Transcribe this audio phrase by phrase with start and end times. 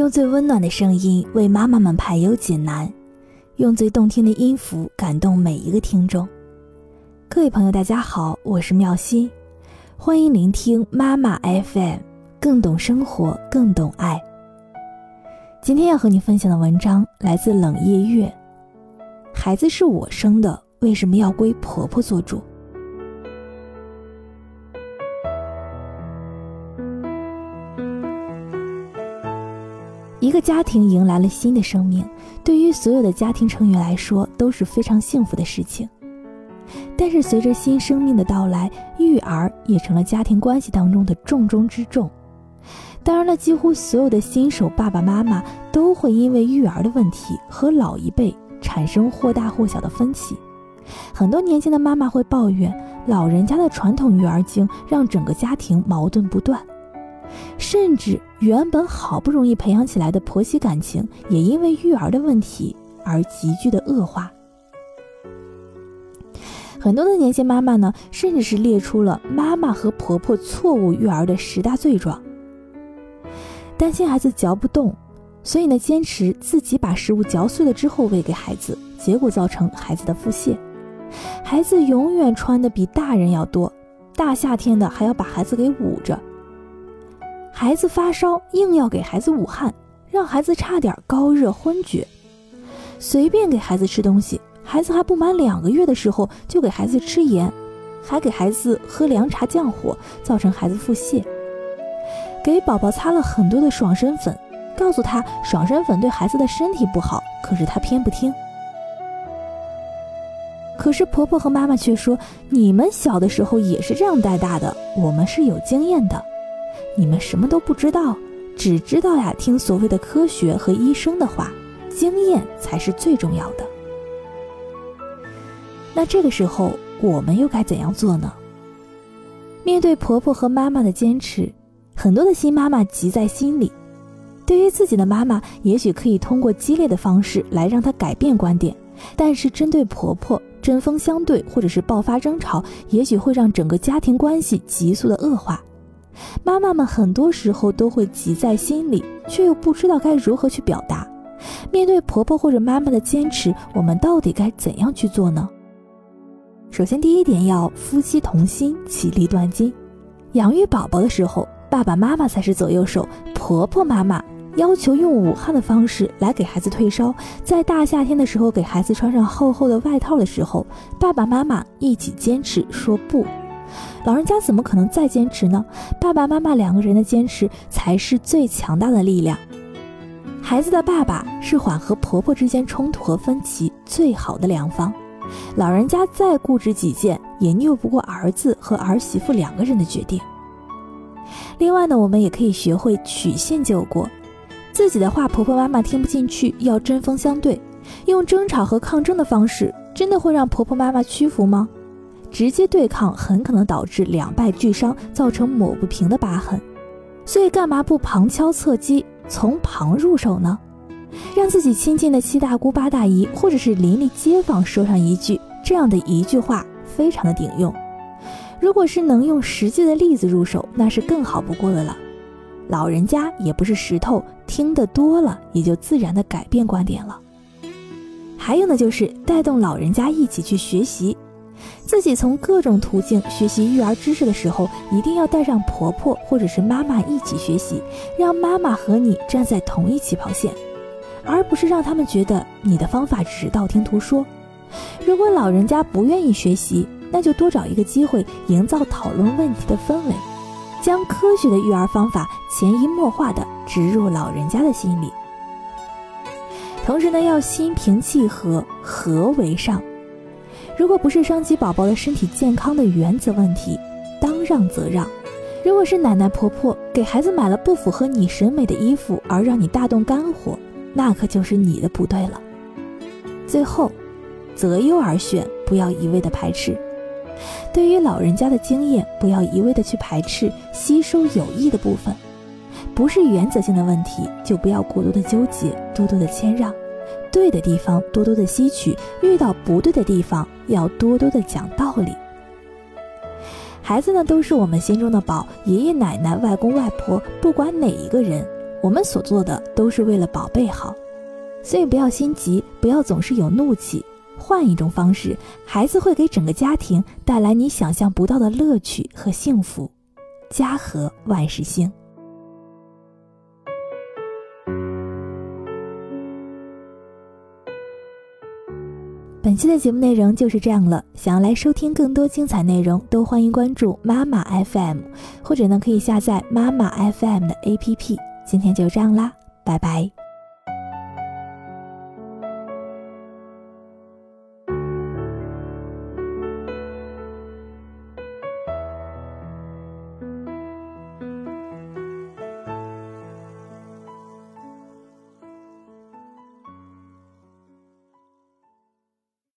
[0.00, 2.90] 用最温暖的声音为妈妈们排忧解难，
[3.56, 6.26] 用最动听的音符感动每一个听众。
[7.28, 9.30] 各位朋友，大家好，我是妙心，
[9.98, 11.98] 欢迎聆听妈妈 FM，
[12.40, 14.18] 更懂生活，更懂爱。
[15.60, 18.34] 今天要和你分享的文章来自冷夜月。
[19.34, 22.40] 孩子是我生的，为什么要归婆婆做主？
[30.20, 32.04] 一个家庭迎来了新的生命，
[32.44, 35.88] 对于所有的家庭成员来说都是非常幸福的事情。
[36.94, 42.08] 但是随着新生命的到来，育儿也成了家庭关系当中的重中之重。
[43.02, 50.36] 当然了，几乎所有的新手爸爸妈妈都会因为育儿的问题和老一辈产生或大或小的分歧。
[51.14, 52.70] 很多年轻的妈妈会抱怨，
[53.06, 56.60] 老人家的传统育儿经让整个家庭矛盾不断，
[57.58, 64.30] 甚至原本好不容易培养起来的婆媳感情，也因为育儿的问题而急剧的恶化。
[66.78, 72.20] 很多的年轻妈妈呢，甚至是列出了妈妈和婆婆错误育儿的十大罪状。
[73.76, 74.94] 担心孩子嚼不动，
[75.42, 80.56] 所以呢，坚持自己把食物嚼碎了之后喂给孩子，结果造成孩子的腹泻。
[81.44, 83.70] 孩子永远穿的比大人要多，
[84.16, 86.18] 大夏天的还要把孩子给捂着。
[87.62, 89.70] 孩子发烧，硬要给孩子捂汗，
[90.10, 92.06] 让孩子差点高热昏厥。
[92.98, 97.52] 随便给孩子吃东西，孩子还不满两个月的时候就给孩子吃盐，
[98.02, 101.22] 还给孩子喝凉茶降火，造成孩子腹泻。
[102.42, 104.34] 给宝宝擦了很多的爽身粉，
[104.74, 108.32] 告诉他爽身粉对孩子的身体不好，可是他偏不听。
[110.78, 116.24] 可是婆婆和妈妈却说：“你们小的时候也是这样带大的，我们是有经验的，
[116.96, 118.16] 你们什么都不知道，
[118.56, 121.50] 只知道呀听所谓的科学和医生的话，
[121.88, 123.64] 经验才是最重要的。”
[125.94, 128.32] 那这个时候我们又该怎样做呢？
[129.64, 131.52] 面对婆婆和妈妈的坚持。
[131.94, 133.70] 很多的新妈妈急在心里，
[134.46, 138.74] 对于自己的妈妈，也许可以通过激烈的方式来让她改变观点，
[139.16, 145.62] 但是针对婆婆针锋相对或者是爆发争吵，也许会让整个家庭关系急速的恶化。
[146.44, 151.06] 妈妈们很多时候都会急在心里，却又不知道该如何去表达。
[151.70, 155.48] 面对婆婆或者妈妈的坚持，我们到底该怎样去做呢？
[156.70, 159.72] 首先，第一点要夫妻同心，其利断金。
[160.32, 161.48] 养育宝宝的时候。
[161.70, 164.20] 爸爸妈妈才是左右手，婆婆妈妈
[164.56, 167.14] 要求用捂汗的方式来给孩子退烧，
[167.44, 170.66] 在大夏天的时候给孩子穿上厚厚的外套的时候，
[170.98, 173.24] 爸爸妈妈一起坚持说不，
[174.04, 175.64] 老人家怎么可能再坚持呢？
[176.00, 179.36] 爸爸妈妈两个人的坚持才是最强大的力量。
[180.42, 184.92] 孩子的爸爸是缓和婆婆之间冲突和分歧最好的良方，
[185.56, 190.18] 老人家再固执己见也拗不过儿子和儿媳妇两个人的决定。
[191.58, 194.08] 另外呢，我们也可以学会曲线救国，
[194.72, 197.60] 自己的话婆婆妈妈听不进去，要针锋相对，
[198.06, 201.68] 用争吵和抗争的方式，真的会让婆婆妈妈屈服吗？
[202.30, 206.60] 直接对抗很可能导致两败俱伤，造成抹不平的疤痕。
[207.24, 210.58] 所以干嘛不旁敲侧击，从旁入手呢？
[211.36, 217.74] 让自己亲近的七大姑八大姨，或者是邻里街坊说上一句，这样的一句话，非常的顶用。
[218.60, 221.96] 如果是能用实际的例子入手，那是更好不过的了。
[222.68, 227.18] 老人家也不是石头，听得多了也就自然的改变观点了。
[228.38, 231.16] 还有呢，就是带动老人家一起去学习，
[231.86, 237.82] 自己从各种途径学习育儿知识的时候，一定要带上婆婆或者是妈妈一起学习，
[238.18, 240.52] 让妈妈和你站在同一起跑线，
[241.24, 244.24] 而不是让他们觉得你的方法只是道听途说。
[245.04, 250.14] 如果老人家不愿意学习，那就多找一个机会，营造讨论问题的氛围，
[250.80, 255.10] 将科学的育儿方法潜移默化地植入老人家的心里。
[256.86, 259.82] 同时呢，要心平气和，和为上。
[260.80, 263.78] 如果不是伤及宝宝的身体健康的原则问题，
[264.18, 265.06] 当让则让。
[265.62, 270.58] 如果是奶奶婆婆给孩子买了不符合你审美的衣服而让你大动肝火，
[270.94, 272.40] 那可就是你的不对了。
[273.46, 273.92] 最后，
[274.54, 276.74] 择优而选，不要一味的排斥。
[277.74, 282.14] 对于老人家的经验，不要一味的去排斥，吸收有益的部分。
[282.94, 286.72] 不是原则性的问题，就不要过多的纠结，多多的谦让。
[287.30, 292.12] 对的地方多多的吸取，遇到不对的地方要多多的讲道理。
[293.82, 298.46] 孩子呢，都是我们心中的宝，爷爷奶奶、外公外婆，不管哪一个人，
[298.82, 300.94] 我们所做的都是为了宝贝好，
[301.62, 304.04] 所以不要心急，不要总是有怒气，
[304.38, 305.36] 换一种方式，
[305.66, 309.90] 孩子会给整个家庭带来你想象不到的乐趣和幸福，
[310.50, 311.90] 家和万事兴。
[319.42, 321.02] 本期的节目内容就是这样了。
[321.14, 324.98] 想要来收听更多精彩内容，都欢迎关注妈妈 FM，
[325.42, 328.16] 或者呢可以下载妈妈 FM 的 APP。
[328.46, 329.32] 今天就这样啦，
[329.64, 330.19] 拜拜。